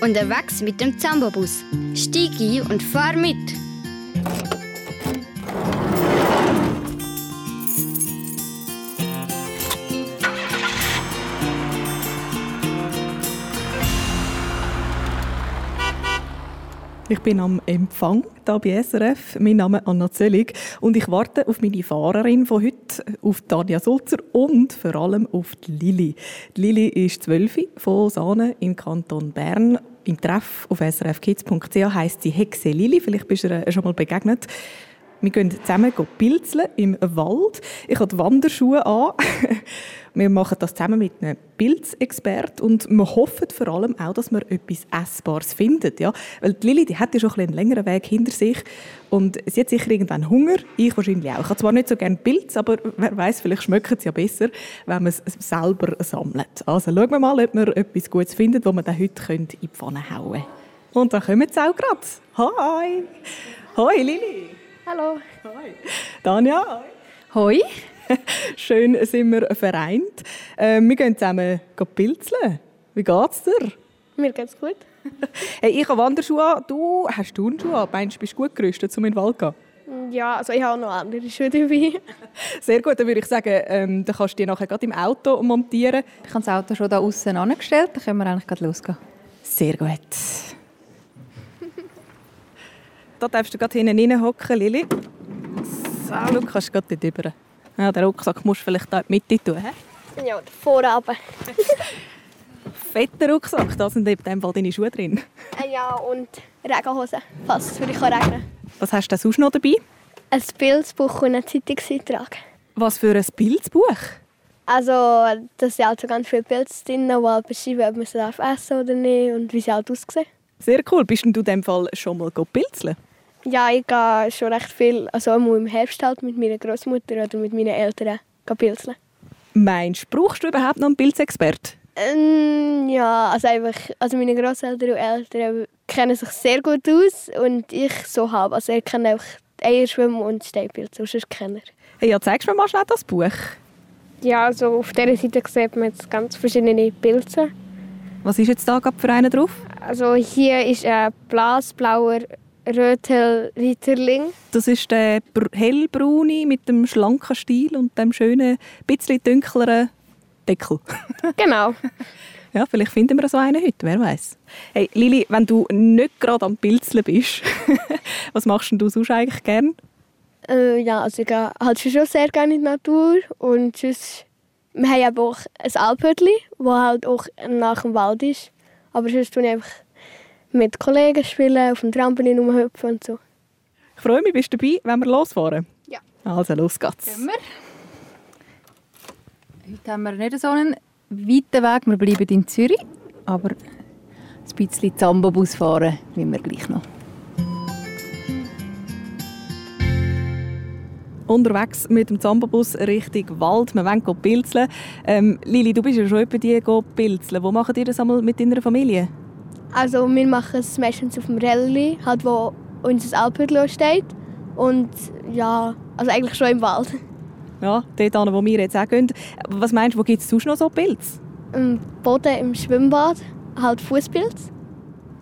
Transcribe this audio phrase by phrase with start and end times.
[0.00, 1.64] Unterwegs mit dem Zambobus.
[1.94, 3.36] Stieg ein und fahr mit.
[17.08, 19.38] Ich bin am Empfang hier bei SRF.
[19.38, 23.78] Mein Name ist Anna Zöllig und ich warte auf meine Fahrerin von heute, auf Tanja
[23.78, 26.14] Sulzer und vor allem auf die Lili.
[26.56, 29.78] Die Lili ist 12 von Sahne im Kanton Bern.
[30.02, 33.00] Im Treff auf srfkids.ch heisst sie Hexe Lili.
[33.00, 34.48] Vielleicht bist du ihr schon mal begegnet.
[35.20, 37.62] Wir gehen zusammen pilzeln im Wald.
[37.88, 39.12] Ich habe die Wanderschuhe an.
[40.14, 44.42] wir machen das zusammen mit einem Pilzexperten und wir hoffen vor allem auch, dass wir
[44.50, 45.92] etwas Essbares finden.
[45.98, 46.12] Ja?
[46.40, 48.58] Weil die Lili die hat ja schon ein einen längeren Weg hinter sich
[49.10, 50.56] und sie hat sicher irgendwann Hunger.
[50.76, 51.40] Ich wahrscheinlich auch.
[51.40, 54.48] Ich habe zwar nicht so gerne Pilz, aber wer weiß, vielleicht schmeckt es ja besser,
[54.84, 56.66] wenn man es selber sammelt.
[56.66, 59.68] Also schauen wir mal, ob wir etwas Gutes finden, das wir dann heute in die
[59.68, 60.44] Pfanne hauen können.
[60.92, 62.00] Und dann kommen sie auch gerade.
[62.36, 63.04] Hi!
[63.76, 64.55] Hoi Lili!
[64.88, 65.18] Hallo.
[65.42, 65.74] Hoi.
[66.22, 66.84] Tanja.
[67.34, 67.60] Hoi.
[68.56, 70.22] Schön sind wir vereint.
[70.56, 71.60] Äh, wir gehen zusammen
[71.96, 72.60] pilzeln.
[72.94, 73.72] Wie geht's dir?
[74.16, 74.76] Mir geht's gut.
[75.60, 76.64] Hey, ich habe Wanderschuhe an.
[76.68, 77.88] Du hast Turnschuhe an.
[77.90, 79.52] Meinst du, bist du gut gerüstet, um in den Wald zu
[79.86, 80.12] gehen?
[80.12, 82.00] Ja, also ich habe noch andere Schuhe dabei.
[82.60, 85.42] Sehr gut, dann würde ich sagen, ähm, dann kannst du die nachher gerade im Auto
[85.42, 86.04] montieren.
[86.24, 88.98] Ich habe das Auto schon da außen angestellt, dann können wir eigentlich gerade losgehen.
[89.42, 89.98] Sehr gut.
[93.26, 94.86] Da darfst du gerade hinten reinhocken, Lili.
[96.06, 97.32] So, schau, kannst du gerade dort rüber.
[97.76, 99.56] Ja, den Rucksack musst du vielleicht da in die Mitte tun.
[99.56, 100.28] He?
[100.28, 101.16] Ja, vorne runter.
[102.92, 105.20] Fetter Rucksack, da sind in dem Fall deine Schuhe drin.
[105.60, 106.28] Äh, ja, und
[106.64, 108.44] Regenhosen, falls es regnen
[108.78, 109.74] Was hast du sonst noch dabei?
[110.30, 112.36] Ein Pilzbuch und ein Zeitungseintrag.
[112.76, 113.98] Was für ein Pilzbuch?
[114.66, 118.38] Also, da sind also ganz viele Pilze drin, die halt beschreiben, ob man sie essen
[118.38, 120.26] darf oder nicht und wie sie halt aussehen.
[120.60, 121.04] Sehr cool.
[121.04, 122.96] Bist du in dem Fall schon mal pilzeln?
[123.48, 127.52] Ja, ich gehe schon recht viel, also im Herbst halt mit meiner Großmutter oder mit
[127.52, 128.18] meinen Eltern
[128.58, 128.96] pilzeln.
[129.54, 131.76] Meinst du, brauchst du überhaupt noch einen Pilzexpert?
[131.94, 137.72] Ähm, ja, also einfach, also meine Großeltern und Eltern kennen sich sehr gut aus und
[137.72, 138.52] ich so halb.
[138.52, 139.26] Also ich kenne einfach
[139.62, 141.60] Eierschwimmen und Steinpilze, sonst kenner.
[141.98, 143.30] Hey, ja, zeigst du mir mal schnell das Buch?
[144.22, 147.50] Ja, also auf dieser Seite sieht man jetzt ganz verschiedene Pilze.
[148.24, 149.52] Was ist jetzt da für einen drauf?
[149.80, 152.18] Also hier ist ein blasblauer
[152.66, 154.32] Rötel-Ritterling.
[154.52, 155.20] Das ist der
[155.52, 159.90] hellbraune mit dem schlanken Stiel und dem schönen, bisschen dunkleren
[160.48, 160.78] Deckel.
[161.36, 161.74] genau.
[162.52, 164.38] Ja, vielleicht finden wir so einen heute, wer weiß.
[164.72, 167.42] Hey, Lili, wenn du nicht gerade am Pilzeln bist,
[168.32, 169.74] was machst du sonst eigentlich gern?
[170.48, 174.24] Äh, ja, also ich gehe halt schon sehr gerne in die Natur und sonst,
[174.72, 178.52] wir haben aber auch ein Alphütli, das halt auch nach dem Wald ist.
[178.92, 179.70] Aber sonst tue ich einfach
[180.52, 183.18] mit Kollegen spielen, auf dem Trampolin rumhüpfen und so.
[183.96, 185.66] Ich freue mich, bist du dabei, wenn wir losfahren?
[185.86, 186.00] Ja.
[186.24, 187.06] Also, los geht's.
[187.06, 187.34] Gehen wir.
[189.72, 190.76] Heute haben wir nicht so einen
[191.10, 191.86] weiten Weg.
[191.86, 192.84] Wir bleiben in Zürich,
[193.24, 196.82] aber ein bisschen Zambobus fahren wie wir gleich noch.
[201.26, 203.74] unterwegs mit dem Zambobus Richtung Wald.
[203.74, 204.68] Wir wollen pilzeln.
[205.06, 206.60] Ähm, Lili, du bist ja schon über die
[206.94, 207.42] pilzeln.
[207.42, 209.08] Wo macht ihr das einmal mit deiner Familie?
[209.76, 214.06] Also wir machen es meistens auf dem Rallye, halt wo unser Alphüttel steht.
[214.56, 214.88] Und
[215.30, 216.94] ja, also eigentlich schon im Wald.
[217.60, 219.08] Ja, dort wo wir jetzt auch gehen.
[219.50, 221.20] Was meinst du, wo gibt es sonst noch so Pilze?
[221.52, 223.18] Im Boden, im Schwimmbad,
[223.60, 224.50] halt Fußpilz.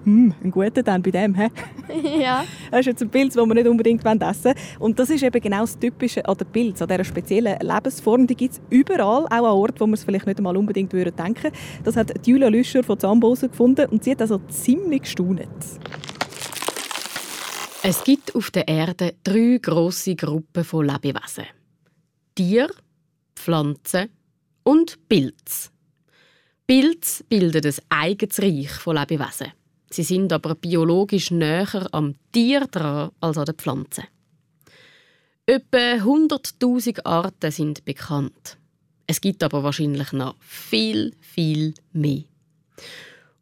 [0.05, 1.49] Hm, ein guter dann bei dem, hä?
[2.21, 2.45] ja.
[2.71, 4.57] Das ist jetzt ein Pilz, den wir nicht unbedingt essen wollen.
[4.79, 8.27] Und das ist eben genau das Typische an den Pilz, an dieser speziellen Lebensform.
[8.27, 11.15] Die gibt es überall, auch an Orten, wo man es vielleicht nicht einmal unbedingt denken
[11.15, 11.53] würde.
[11.85, 15.49] Das hat Julia Lüscher von Zambosen gefunden und sie hat also ziemlich gestaunet.
[17.83, 21.45] Es gibt auf der Erde drei große Gruppen von Lebewesen.
[22.35, 22.71] Tier,
[23.37, 24.09] Pflanzen
[24.63, 25.71] und Pilz.
[26.67, 29.53] Pilz bilden ein eigenes Reich von Lebewesen.
[29.95, 34.03] Sie sind aber biologisch näher am Tier dran als an den Pflanzen.
[35.47, 38.59] Etwa 100.000 Arten sind bekannt.
[39.07, 42.25] Es gibt aber wahrscheinlich noch viel, viel mehr.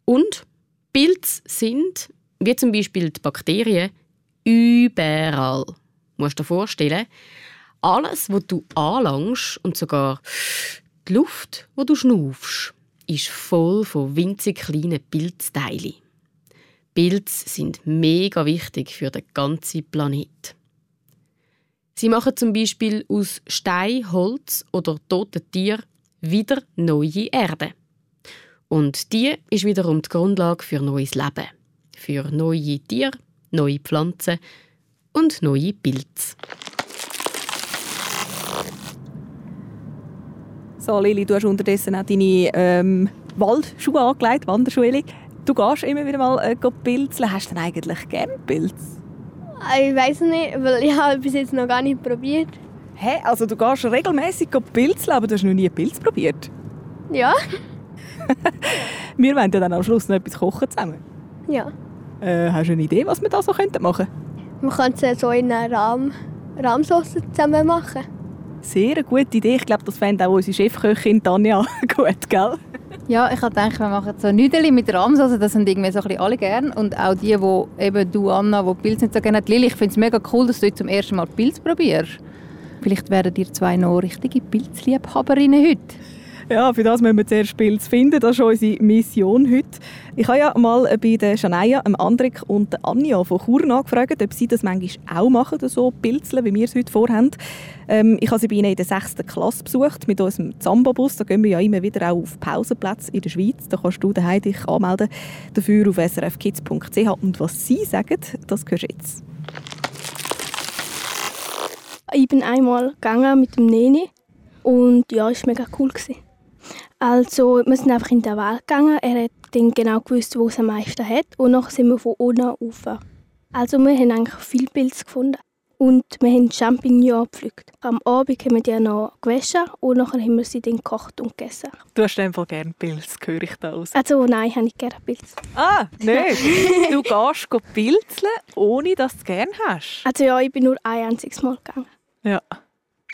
[0.04, 0.44] Und
[0.92, 3.90] Pilze sind, wie zum Beispiel die Bakterien,
[4.44, 5.64] überall.
[5.64, 5.74] Du
[6.18, 7.06] musst dir vorstellen,
[7.80, 10.20] alles, was du anlangst und sogar
[11.08, 12.74] die Luft, wo du schnaufst,
[13.06, 16.01] ist voll von winzig kleinen Pilzteilen.
[16.94, 20.54] Pilze sind mega wichtig für den ganzen Planet.
[21.94, 25.84] Sie machen zum Beispiel aus Stein, Holz oder toten Tieren
[26.20, 27.72] wieder neue Erde.
[28.68, 31.46] Und die ist wiederum die Grundlage für neues Leben.
[31.96, 33.12] Für neue Tiere,
[33.50, 34.38] neue Pflanzen
[35.12, 36.36] und neue Pilze.
[40.78, 45.04] So, Lili, du hast unterdessen auch deine ähm, Waldschuhe angelegt, Wanderschuhe.
[45.44, 47.32] Du gehst immer wieder mal äh, pilzeln.
[47.32, 49.00] Hast du denn eigentlich gerne Pilz?
[49.78, 52.48] Ich weiß nicht, weil ich habe bis jetzt noch gar nicht probiert.
[52.94, 53.20] Hä?
[53.24, 56.50] Also du gehst regelmäßig pilzeln, aber du hast noch nie Pilz probiert?
[57.10, 57.32] Ja.
[59.16, 60.98] wir wollen ja dann am Schluss noch etwas kochen zusammen.
[61.48, 61.72] Ja.
[62.20, 63.82] Äh, hast du eine Idee, was wir da so machen könnten?
[64.62, 66.12] Man könnte es so in einer Rahm
[66.56, 68.02] Rahmsauce zusammen machen.
[68.60, 69.56] Sehr eine gute Idee.
[69.56, 71.64] Ich glaube, das fände auch unsere Chefköchin Tanja
[71.96, 72.58] gut, gell?
[73.08, 76.36] Ja, ich gedacht, wir machen so Nudeln mit Rahmsauce, das sind irgendwie so ein alle
[76.36, 76.70] gern.
[76.72, 79.48] Und auch die, die eben du, Anna, die Pilz nicht so gerne hat.
[79.48, 82.18] Lili, ich finde es mega cool, dass du jetzt zum ersten Mal Pilz probierst.
[82.80, 85.96] Vielleicht werden ihr zwei noch richtige Pilzliebhaberinnen heute.
[86.48, 88.20] Ja, für das müssen wir zuerst Pilz finden.
[88.20, 89.78] Das ist unsere Mission heute.
[90.16, 94.22] Ich habe ja mal bei der Shania, dem Andrik und der Anja von Chur nachgefragt,
[94.22, 97.30] ob sie das manchmal auch machen, so Pilzeln, wie wir es heute vorhaben.
[97.88, 99.16] Ähm, ich habe sie bei ihnen in der 6.
[99.26, 101.16] Klasse besucht, mit unserem Zamba-Bus.
[101.16, 103.68] Da gehen wir ja immer wieder auch auf Pausenplätze in der Schweiz.
[103.68, 105.08] Da kannst du daheim dich anmelden
[105.54, 107.22] dafür auf srfkids.ch.
[107.22, 109.24] Und was sie sagen, das hörst du jetzt.
[112.12, 114.10] Ich bin einmal gegangen mit dem Neni
[114.62, 115.88] und ja, es war mega cool.
[115.88, 116.31] Gewesen.
[117.02, 118.96] Also, wir sind einfach in den Wald gegangen.
[119.02, 121.26] Er hat dann genau gewusst, wo es am meisten hat.
[121.36, 122.84] Und dann sind wir von unten rauf.
[123.52, 125.38] Also, wir haben eigentlich viel Pilze gefunden.
[125.78, 127.72] Und wir haben Champignons gepflückt.
[127.80, 131.36] Am Abend haben wir die noch gewaschen und dann haben wir sie dann gekocht und
[131.36, 131.70] gegessen.
[131.94, 133.92] Du hast einfach gerne Pilze, höre ich da aus.
[133.92, 135.34] Also nein, ich habe gerne Pilze.
[135.56, 136.36] Ah, nein.
[136.92, 140.02] du gehst pilzeln, ohne dass du es gerne hast?
[140.04, 141.88] Also ja, ich bin nur ein einziges Mal gegangen.
[142.22, 142.40] Ja.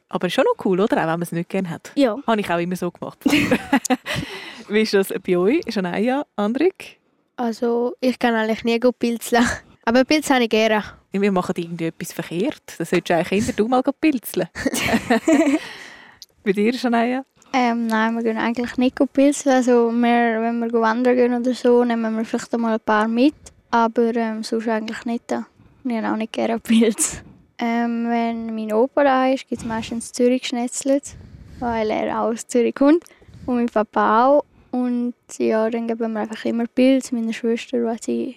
[0.08, 0.96] Aber ist schon noch cool, oder?
[0.96, 1.92] Auch wenn man es nicht gerne hat.
[1.94, 2.16] Ja.
[2.26, 3.18] Habe ich auch immer so gemacht.
[4.68, 5.60] Wie ist das bei euch?
[5.68, 6.98] Shania, Andrik?
[7.36, 9.44] Also, ich kann eigentlich nie gut pilzeln.
[9.84, 10.82] Aber Pilze habe ich gerne.
[11.12, 12.62] Wir machen irgendwie etwas verkehrt.
[12.78, 14.48] Das solltest du eigentlich immer du mal pilzeln.
[16.44, 17.24] bei dir, Shania?
[17.52, 19.56] Ähm, nein, wir gehen eigentlich nicht gut pilzeln.
[19.56, 23.34] Also, wir, wenn wir wandern gehen oder so, nehmen wir vielleicht mal ein paar mit.
[23.70, 25.32] Aber ähm, sonst eigentlich nicht.
[25.84, 27.22] Ich habe auch nicht gerne Pilze.
[27.58, 31.16] Ähm, wenn mein Opa da ist, gibt es meistens Zürich geschnetzelt,
[31.58, 33.04] weil er auch aus Zürich kommt.
[33.46, 34.44] Und mein Papa auch.
[34.70, 38.36] Und ja, dann geben wir einfach immer Pilze meiner Schwester, weil sie,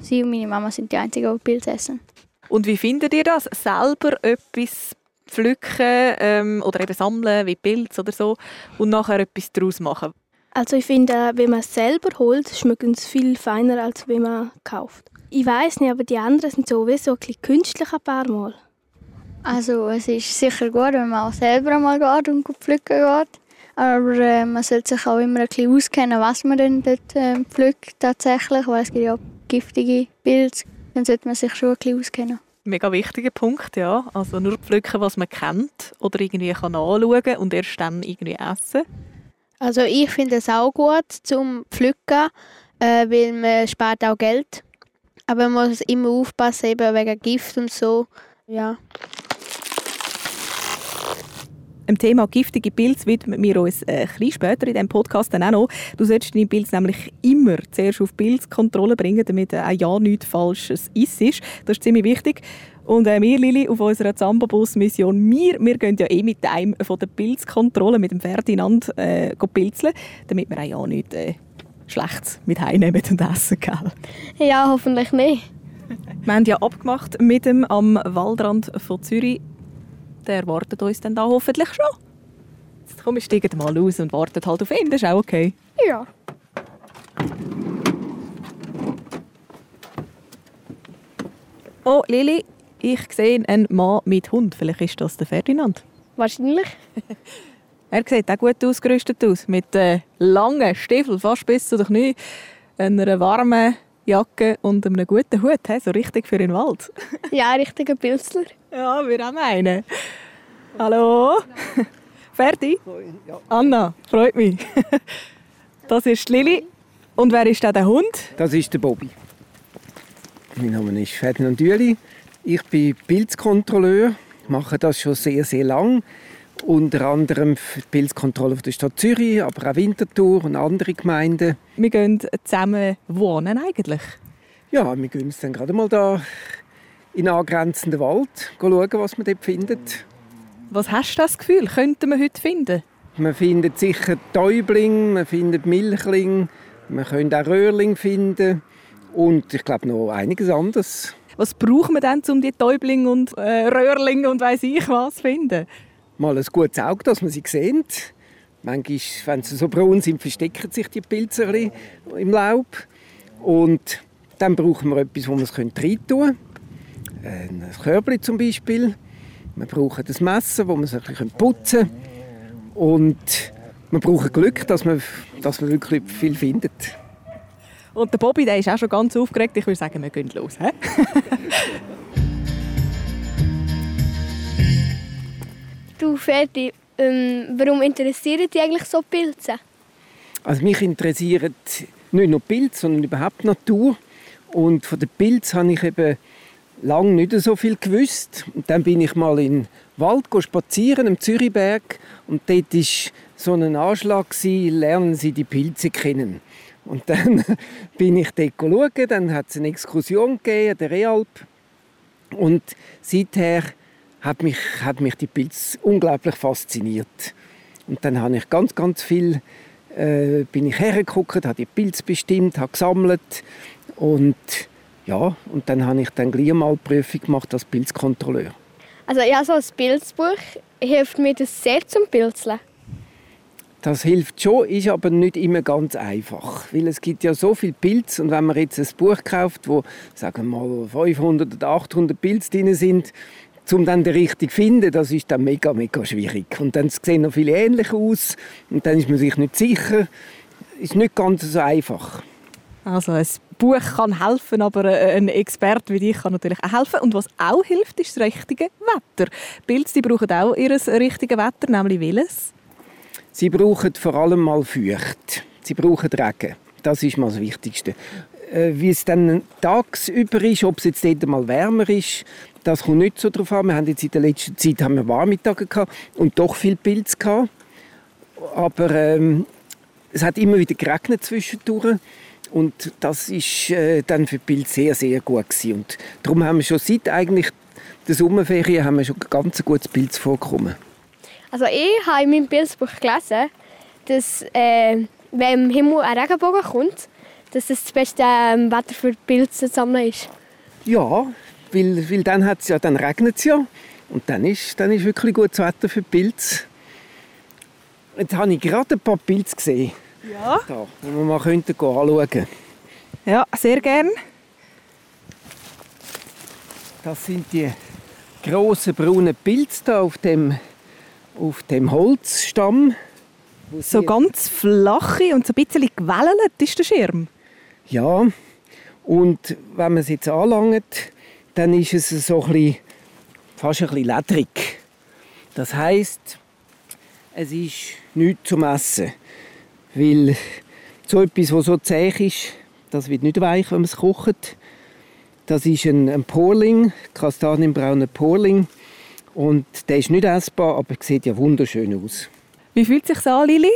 [0.00, 2.00] sie und meine Mama sind die einzigen, die Pilze essen.
[2.48, 3.44] Und wie findet ihr das?
[3.52, 4.96] Selber etwas
[5.26, 8.36] pflücken ähm, oder eben sammeln, wie Pilze oder so,
[8.78, 10.12] und nachher etwas daraus machen?
[10.54, 14.52] Also ich finde, wenn man es selber holt, schmeckt es viel feiner, als wenn man
[14.64, 15.10] kauft.
[15.30, 18.54] Ich weiß nicht, aber die anderen sind sowieso ein bisschen künstlich ein paar Mal.
[19.42, 23.40] Also es ist sicher gut, wenn man auch selber mal geht und pflücken geht.
[23.76, 27.44] Aber äh, man sollte sich auch immer ein bisschen auskennen, was man denn dort äh,
[27.44, 29.16] pflückt tatsächlich, weil es gibt ja
[29.48, 30.64] giftige Pilze.
[30.94, 32.40] Dann sollte man sich schon ein bisschen auskennen.
[32.64, 34.06] Mega wichtiger Punkt, ja.
[34.14, 38.82] Also nur pflücken, was man kennt oder irgendwie kann anschauen und erst dann irgendwie essen.
[39.58, 42.28] Also ich finde es auch gut zum Pflücken,
[42.78, 44.64] äh, weil man spart auch Geld
[45.26, 48.06] aber man muss immer aufpassen, eben wegen Gift und so.
[48.46, 48.78] Ja.
[51.88, 55.44] Im Thema giftige Pilze widmen wir uns äh, ein bisschen später in diesem Podcast dann
[55.44, 55.68] auch noch.
[55.96, 60.90] Du solltest deine Pilze nämlich immer zuerst auf Pilzkontrolle bringen, damit äh, ja nichts Falsches
[60.94, 61.20] ist.
[61.64, 62.40] Das ist ziemlich wichtig.
[62.84, 66.98] Und äh, wir, Lili, auf unserer Zambabus-Mission, wir, wir gehen ja eh mit einem von
[66.98, 69.92] der Pilzkontrolle, mit dem Ferdinand, äh, pilzeln,
[70.26, 71.34] damit wir auch ja nichts äh,
[71.86, 73.92] Schlechtes mit heimnehmen und essen, gell?
[74.38, 75.50] Ja, hoffentlich nicht.
[76.22, 79.40] Wir haben ja abgemacht mit ihm am Waldrand von Zürich.
[80.26, 81.86] Der erwartet uns dann da hoffentlich schon.
[82.80, 85.52] Jetzt komm, wir steigen mal aus und warten halt auf ihn, das ist auch okay.
[85.86, 86.06] Ja.
[91.84, 92.44] Oh, Lili,
[92.80, 94.56] ich sehe einen Mann mit Hund.
[94.56, 95.84] Vielleicht ist das der Ferdinand.
[96.16, 96.66] Wahrscheinlich.
[97.90, 99.46] Er sieht auch gut ausgerüstet aus.
[99.46, 102.16] Mit äh, langen Stiefeln, fast bis zu den Knie,
[102.78, 105.60] einer warmen Jacke und einem guten Hut.
[105.68, 105.78] He?
[105.78, 106.92] So richtig für den Wald.
[107.30, 108.44] ja, richtiger Pilzler.
[108.72, 109.84] Ja, wir haben einen.
[110.78, 111.38] Hallo?
[112.32, 112.78] Fertig?
[113.26, 113.40] Ja.
[113.48, 114.58] Anna, freut mich.
[115.88, 116.66] das ist Lili.
[117.14, 118.04] Und wer ist der Hund?
[118.36, 119.08] Das ist der Bobby.
[120.56, 121.96] Mein Name ist Ferdinand Düeli.
[122.44, 124.14] Ich bin Pilzkontrolleur,
[124.48, 126.02] mache das schon sehr, sehr lang
[126.64, 131.56] unter anderem für die Pilzkontrolle der Stadt Zürich, aber auch Winterthur und andere Gemeinden.
[131.76, 134.00] Wir gehen zusammen wohnen eigentlich?
[134.70, 136.20] Ja, wir gehen uns dann gerade mal da
[137.14, 140.04] in angrenzenden Wald schauen, was man dort findet.
[140.70, 142.82] Was hast du das Gefühl, könnten wir heute finden?
[143.16, 146.48] Man findet sicher Täubling, man findet Milchling,
[146.88, 148.62] man könnte auch Röhrling finden
[149.14, 151.14] und ich glaube noch einiges anderes.
[151.38, 155.22] Was braucht man denn, um die Täubling und äh, Röhrlinge und weiß ich was zu
[155.22, 155.66] finden?
[156.18, 158.14] Mal ein gutes Auge, dass man sie sieht.
[158.62, 162.66] Manchmal, wenn sie so braun sind, verstecken sich die Pilze im Laub.
[163.42, 164.02] Und
[164.38, 166.38] dann brauchen wir etwas, wo man es reintun können.
[167.22, 168.94] Ein Körbchen zum Beispiel.
[169.54, 171.90] Wir brauchen das Messer, wo man es ein putzen kann.
[172.74, 173.52] Und
[173.90, 175.02] wir brauchen Glück, dass man,
[175.42, 176.96] dass man wirklich viel findet.
[177.94, 179.56] Und der Bobby der ist auch schon ganz aufgeregt.
[179.56, 180.58] Ich würde sagen, wir gehen los.
[186.02, 189.56] du, Ferdi, ähm, warum interessieren dich eigentlich so Pilze?
[190.44, 191.54] Also mich interessieren
[192.12, 193.96] nicht nur Pilze, sondern überhaupt Natur.
[194.52, 196.16] Und von den Pilzen habe ich eben
[196.82, 198.44] lange nicht so viel gewusst.
[198.54, 201.98] Und dann bin ich mal in den Wald spazieren, am Zürichberg.
[202.26, 206.40] Und dort war so ein Anschlag, lernen Sie die Pilze kennen.
[206.84, 207.44] Und dann
[207.98, 211.28] bin ich dort schauen, dann hat es eine Exkursion gegeben, der Realp.
[212.36, 212.62] Und
[213.02, 213.62] seither
[214.20, 217.34] hat mich, hat mich die Pilze unglaublich fasziniert.
[217.86, 219.40] Und dann habe ich ganz, ganz viel
[219.96, 223.42] äh, bin ich hergeguckt, habe die Pilze bestimmt, habe gesammelt
[223.96, 224.36] und
[225.06, 228.52] ja, und dann habe ich dann gleich mal die Prüfung gemacht als Pilzkontrolleur.
[229.06, 230.36] Also ja, so ein Pilzbuch
[230.82, 232.58] hilft mir das sehr zum Pilzeln.
[233.82, 237.72] Das hilft schon, ist aber nicht immer ganz einfach, weil es gibt ja so viele
[237.72, 242.20] Pilze und wenn man jetzt ein Buch kauft, wo sagen wir mal 500 oder 800
[242.20, 243.12] Pilze drin sind,
[243.72, 246.60] um dann den richtigen zu finden, das ist dann mega, mega schwierig.
[246.60, 248.36] Und dann sehen noch viele ähnlich aus
[248.70, 250.08] und dann ist man sich nicht sicher.
[250.80, 252.22] Ist nicht ganz so einfach.
[252.84, 253.26] Also ein
[253.58, 257.00] Buch kann helfen, aber ein Experte wie dich kann natürlich auch helfen.
[257.00, 259.30] Und was auch hilft, ist das richtige Wetter.
[259.66, 262.52] Pilze die brauchen auch ihr richtiges Wetter, nämlich welches?
[263.32, 265.44] Sie brauchen vor allem mal Feucht.
[265.62, 266.54] Sie brauchen Regen.
[266.82, 267.94] Das ist mal das Wichtigste.
[268.52, 272.24] Äh, wie es dann tagsüber ist, ob es jetzt dort mal wärmer ist,
[272.66, 273.66] das kommt nicht so darauf an.
[273.66, 276.76] Wir haben jetzt in der letzten Zeit haben wir warme Tage gehabt und doch viel
[276.76, 277.48] Pilz gehabt.
[278.54, 279.46] Aber ähm,
[280.12, 281.98] es hat immer wieder geregnet zwischendurch.
[282.50, 285.72] Und das ist äh, dann für Pilz sehr, sehr gut gewesen.
[285.74, 287.50] Und darum haben wir schon seit eigentlich
[288.08, 290.76] der Sommerferien haben wir schon ganz gutes Pilz vorgekommen.
[291.50, 293.50] Also ich habe in meinem Pilzbuch gelesen,
[294.06, 297.08] dass äh, wenn im Himmel ein Regenbogen kommt,
[297.52, 300.28] dass das das beste ähm, Wetter für Pilze zu sammeln ist.
[300.84, 301.26] Ja,
[301.72, 303.66] weil, weil dann, hat's ja, dann regnet es ja
[304.08, 306.64] und dann ist, dann ist wirklich gutes Wetter für Pilze.
[308.16, 309.92] Jetzt habe ich gerade ein paar Pilze gesehen,
[310.32, 310.60] ja.
[310.66, 312.46] da, die wir mal könnten anschauen
[313.24, 314.10] Ja, sehr gerne.
[317.04, 317.70] Das sind die
[318.42, 320.58] grossen braunen Pilze da auf dem
[321.38, 322.94] auf dem Holzstamm.
[323.80, 327.28] So ganz flache und so ein bisschen gewellelt ist der Schirm.
[327.88, 328.26] Ja,
[329.04, 330.84] und wenn man es jetzt anlangt,
[331.56, 332.76] dann ist es so ein bisschen,
[333.56, 334.78] fast ein bisschen ledrig.
[335.54, 336.38] Das heißt,
[337.34, 337.74] es ist
[338.14, 339.12] nichts zum Essen.
[339.94, 340.36] Weil
[341.06, 342.52] so etwas, das so zäh ist,
[342.90, 344.56] das wird nicht weich, wenn man es kocht.
[345.46, 348.66] Das ist ein, ein Porling, kastanienbrauner Porling.
[349.34, 352.28] Und der ist nicht essbar, aber sieht ja wunderschön aus.
[352.74, 353.72] Wie fühlt es sich an, Lili?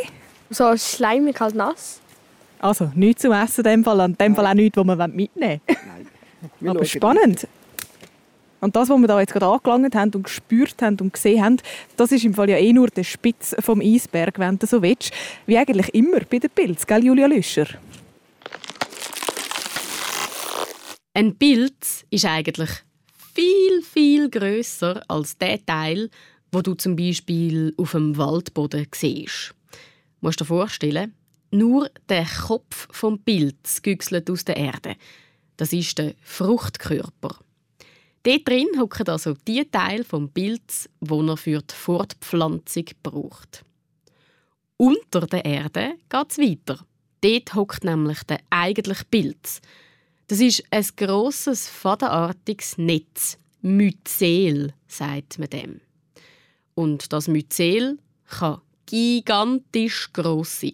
[0.51, 2.01] So schleimig, halt nass.
[2.59, 5.61] Also nichts zum Essen in dem Fall, in dem Fall auch nichts, was man mitnehmen
[5.67, 5.77] will.
[6.61, 6.69] Nein.
[6.69, 7.47] Aber spannend.
[8.61, 11.57] Und das, was wir da jetzt gerade angelangt haben und gespürt haben und gesehen haben,
[11.97, 15.13] das ist im Fall ja eh nur der Spitz vom Eisberg, wenn du so willst.
[15.47, 17.67] Wie eigentlich immer bei den Pilz, gell, Julia Lüscher?
[21.15, 22.71] Ein Pilz ist eigentlich
[23.35, 26.11] viel, viel grösser als der Teil,
[26.53, 29.55] wo du zum Beispiel auf dem Waldboden siehst.
[29.73, 31.15] Du musst dir vorstellen,
[31.51, 34.97] nur der Kopf vom Pilz güchselt aus der Erde.
[35.57, 37.39] Das ist der Fruchtkörper.
[38.23, 43.65] Dort drin hocken also die Teile vom Pilz, wo er für die Fortpflanzung braucht.
[44.77, 46.85] Unter der Erde geht es weiter.
[47.23, 49.61] Dort hockt nämlich der eigentliche Pilz.
[50.29, 53.39] Das ist ein grosses, fadenartiges Netz.
[53.63, 55.81] Myzel, sagt man dem.
[56.75, 60.73] Und das Myzel kann gigantisch gross sein.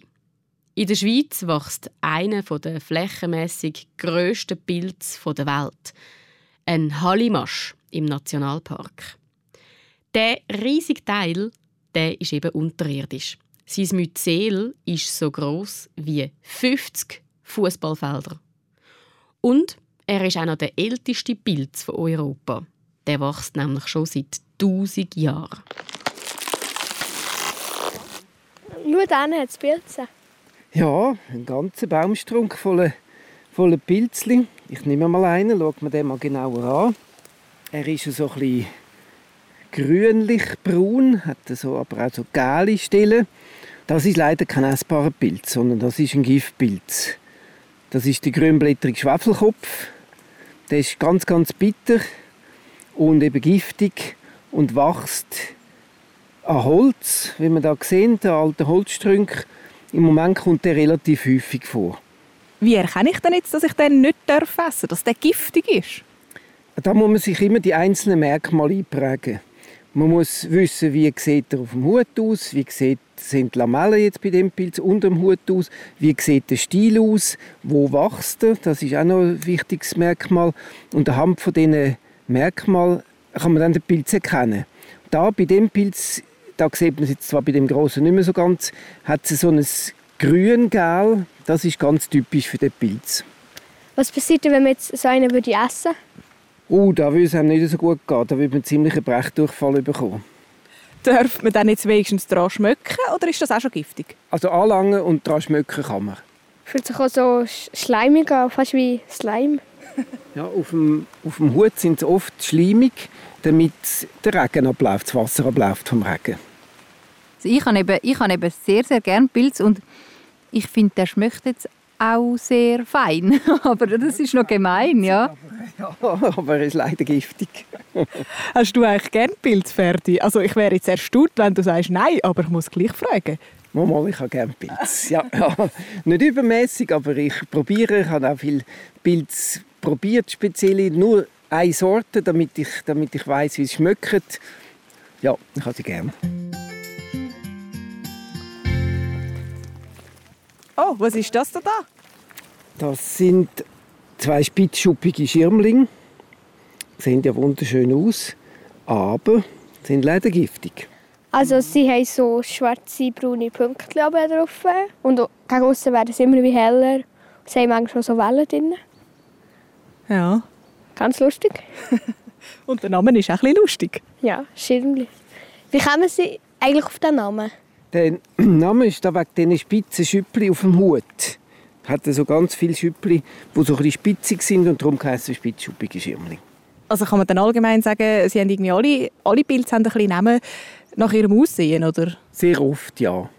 [0.75, 5.93] In der Schweiz wächst einer der flächenmässig grössten Pilze der Welt.
[6.69, 9.17] Ein Hallimasch im Nationalpark.
[10.13, 11.51] Der riesige Teil
[11.95, 13.37] der ist eben unterirdisch.
[13.65, 18.37] Sein Myzel ist so groß wie 50 Fußballfelder.
[19.39, 22.63] Und er ist auch noch der älteste Pilz von Europa.
[23.07, 25.63] Der wächst nämlich schon seit 1000 Jahren.
[28.85, 30.09] Nur dann hat es Pilze.
[30.73, 32.93] Ja, ein ganzer Baumstrunk voller,
[33.57, 34.45] voller Pilzli.
[34.69, 36.95] Ich nehme mal einen, schaut mir den mal genauer an.
[37.71, 38.65] Er ist so ein bisschen
[39.71, 43.25] grünlich-braun, hat so, aber auch so gelbe Stellen.
[43.87, 47.15] Das ist leider kein essbarer Pilz, sondern das ist ein Giftpilz.
[47.89, 49.87] Das ist der grünblättrige Schwefelkopf.
[50.69, 51.99] Der ist ganz, ganz bitter
[52.93, 54.17] und eben giftig
[54.51, 55.55] und wächst
[56.43, 59.47] an Holz, wie man da sehen, der alte Holzstrunk.
[59.93, 61.99] Im Moment kommt der relativ häufig vor.
[62.59, 66.03] Wie erkenne ich denn jetzt, dass ich den nicht darf, dass der giftig ist?
[66.81, 69.39] Da muss man sich immer die einzelnen Merkmale einprägen.
[69.93, 73.99] Man muss wissen, wie sieht er auf dem Hut aus, wie sieht, sind die Lamellen
[73.99, 78.43] jetzt bei dem Pilz unter dem Hut aus, wie sieht der Stiel aus, wo wächst
[78.43, 80.53] er, das ist auch noch ein wichtiges Merkmal.
[80.93, 81.97] Und anhand von diesen
[82.27, 83.01] Merkmalen
[83.33, 84.65] kann man dann den Pilz erkennen.
[85.09, 86.21] Da bei dem Pilz,
[86.57, 88.71] da sieht man es jetzt zwar bei dem großen nicht mehr so ganz,
[89.03, 89.65] hat es so ein
[90.19, 93.23] grün-gel, das ist ganz typisch für den Pilz.
[93.95, 95.93] Was passiert, wenn man jetzt so einen würde essen
[96.69, 98.27] Oh, da würde es einem nicht so gut gehen.
[98.27, 100.23] Da würde man ziemlich einen Brechdurchfall bekommen.
[101.01, 104.17] Darf man dann jetzt wenigstens daran schmecken oder ist das auch schon giftig?
[104.29, 106.17] Also anlangen und daran schmecken kann man.
[106.65, 109.59] Fühlt sich auch so schleimig an, fast wie Slime.
[110.35, 112.91] Ja, auf, dem, auf dem Hut sind sie oft schleimig,
[113.41, 113.71] damit
[114.23, 116.37] der Regen abläuft, das Wasser abläuft vom Regen.
[117.37, 119.79] Also ich habe eben, ich habe eben sehr, sehr gerne Pilz und
[120.57, 123.39] ich finde, der schmeckt jetzt auch sehr fein.
[123.63, 125.35] aber das ist noch gemein, ja.
[125.79, 127.65] Ja, aber er ist leider giftig.
[128.55, 130.19] Hast du eigentlich gerne Pilz, Ferdi?
[130.19, 133.37] Also ich wäre jetzt erstaunt, wenn du sagst nein, aber ich muss gleich fragen.
[133.73, 135.09] Mal, ich habe gerne Pilz.
[135.09, 135.55] Ja, ja.
[136.05, 137.99] Nicht übermäßig, aber ich probiere.
[137.99, 138.63] Ich habe auch viel
[139.03, 144.39] Pilz probiert, speziell nur eine Sorte, damit ich, damit ich weiß, wie es schmeckt.
[145.21, 146.11] Ja, ich habe sie gerne.
[150.77, 151.61] Oh, was ist das da?
[152.77, 153.49] Das sind
[154.19, 155.87] zwei spitzschuppige Schirmlinge.
[156.99, 158.35] Sehen ja wunderschön aus,
[158.85, 159.43] aber
[159.83, 160.87] sind leider giftig.
[161.31, 164.65] Also sie haben so schwarze, braune Punkte oben drauf.
[165.01, 167.01] Und gegen aussen werden sie immer wie heller.
[167.45, 168.73] Sie haben manchmal so Wellen drin.
[170.09, 170.43] Ja.
[170.95, 171.63] Ganz lustig.
[172.65, 174.01] Und der Name ist auch ein bisschen lustig.
[174.21, 175.07] Ja, Schirmli.
[175.71, 177.51] Wie kommen Sie eigentlich auf den Namen?
[177.93, 181.39] Der Name ist da wegen diesen spitzen Schüppli auf dem Hut.
[181.87, 183.23] Hat so ganz viele Schüppli,
[183.55, 186.39] die so ein spitzig sind und darum heißen spitzschuppige Schirmling.
[186.89, 190.09] Also kann man dann allgemein sagen, sie haben irgendwie alle, alle Pilze haben ein bisschen
[190.09, 190.39] Namen
[190.95, 192.17] nach ihrem Aussehen, oder?
[192.31, 193.29] Sehr oft, ja.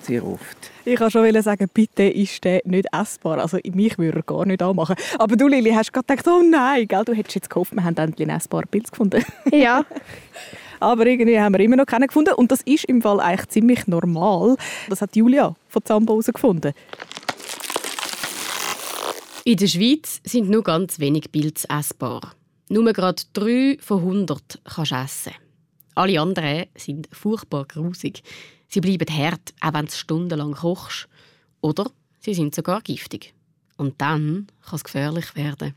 [0.00, 0.70] Sehr oft.
[0.84, 3.38] Ich kann schon sagen, bitte ist der nicht essbar.
[3.38, 4.96] Also mich würde er gar nicht anmachen.
[5.18, 7.96] Aber du, Lili, hast gerade gedacht, oh nein, gell, du hättest jetzt gehofft, wir haben
[7.96, 9.22] endlich einen essbaren Pilz gefunden.
[9.52, 9.84] Ja.
[10.80, 12.34] Aber irgendwie haben wir immer noch keinen gefunden.
[12.34, 14.56] Und das ist im Fall eigentlich ziemlich normal.
[14.88, 16.72] Das hat Julia von Zambo herausgefunden.
[19.44, 22.34] In der Schweiz sind nur ganz wenig Pilze essbar.
[22.68, 25.32] Nur gerade drei von 100 kannst du essen.
[25.94, 28.22] Alle anderen sind furchtbar grusig.
[28.68, 31.08] Sie bleiben hart, auch wenn du stundenlang kochst.
[31.62, 33.32] Oder sie sind sogar giftig.
[33.78, 35.74] Und dann kann es gefährlich werden.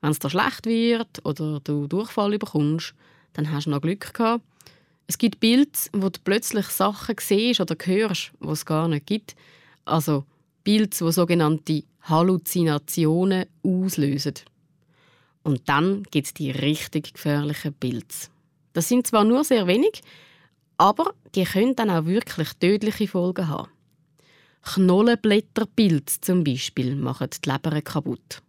[0.00, 2.94] Wenn es dir schlecht wird oder du Durchfall bekommst,
[3.32, 4.44] dann hast du noch Glück gehabt.
[5.06, 9.34] Es gibt Pilze, wo du plötzlich Sachen siehst oder hörst, die es gar nicht gibt.
[9.84, 10.24] Also
[10.64, 14.34] Pilze, die sogenannte Halluzinationen auslösen.
[15.42, 18.28] Und dann gibt es die richtig gefährlichen Pilze.
[18.72, 20.02] Das sind zwar nur sehr wenig,
[20.78, 23.68] aber die können dann auch wirklich tödliche Folgen haben.
[24.62, 28.42] Knollenblätterpilze zum Beispiel machen die Leber kaputt.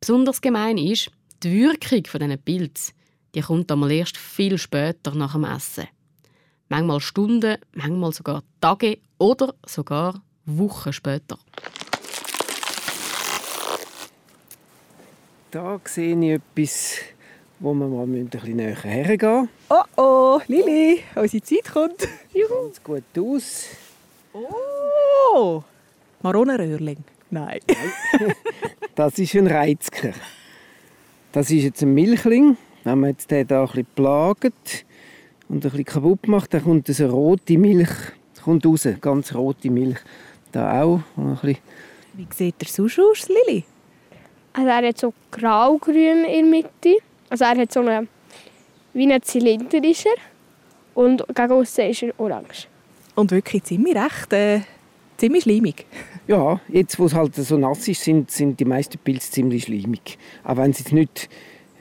[0.00, 1.10] Besonders gemein ist,
[1.42, 2.94] die Wirkung von diesen Pilzen
[3.34, 5.88] die kommt einmal erst viel später nach dem Essen.
[6.68, 11.38] Manchmal Stunden, manchmal sogar Tage oder sogar Wochen später.
[15.50, 16.96] Da sehe ich etwas,
[17.60, 22.08] wo wir mal ein bisschen näher hergehen Oh oh, Lili, unsere Zeit kommt.
[22.32, 22.72] Juhu.
[22.72, 23.66] Sieht gut aus.
[24.32, 25.62] Oh,
[26.22, 27.04] Maronenröhrling.
[27.30, 27.60] Nein.
[28.94, 30.12] das ist ein Reizker.
[31.32, 32.56] Das ist jetzt ein Milchling.
[32.84, 34.84] Wenn man jetzt den hier ein bisschen plagt
[35.48, 37.90] und ein bisschen kaputt macht, dann kommt eine rote Milch
[38.42, 39.98] kommt raus, ganz rote Milch.
[40.50, 41.00] Da auch.
[41.16, 41.58] Ein bisschen.
[42.14, 43.64] Wie sieht der sonst aus, Lili?
[44.52, 46.98] Also er hat so grau-grün in der Mitte.
[47.30, 48.06] Also er hat so eine,
[48.92, 50.12] wie ein Zylinder ist er.
[50.94, 52.68] Und gegen außen ist er orange.
[53.14, 54.60] Und wirklich ziemlich recht, äh,
[55.16, 55.86] ziemlich schleimig.
[56.28, 60.16] Ja, jetzt wo es halt so nass ist, sind, sind die meisten Pilze ziemlich schleimig.
[60.44, 61.28] Auch wenn sie jetzt nicht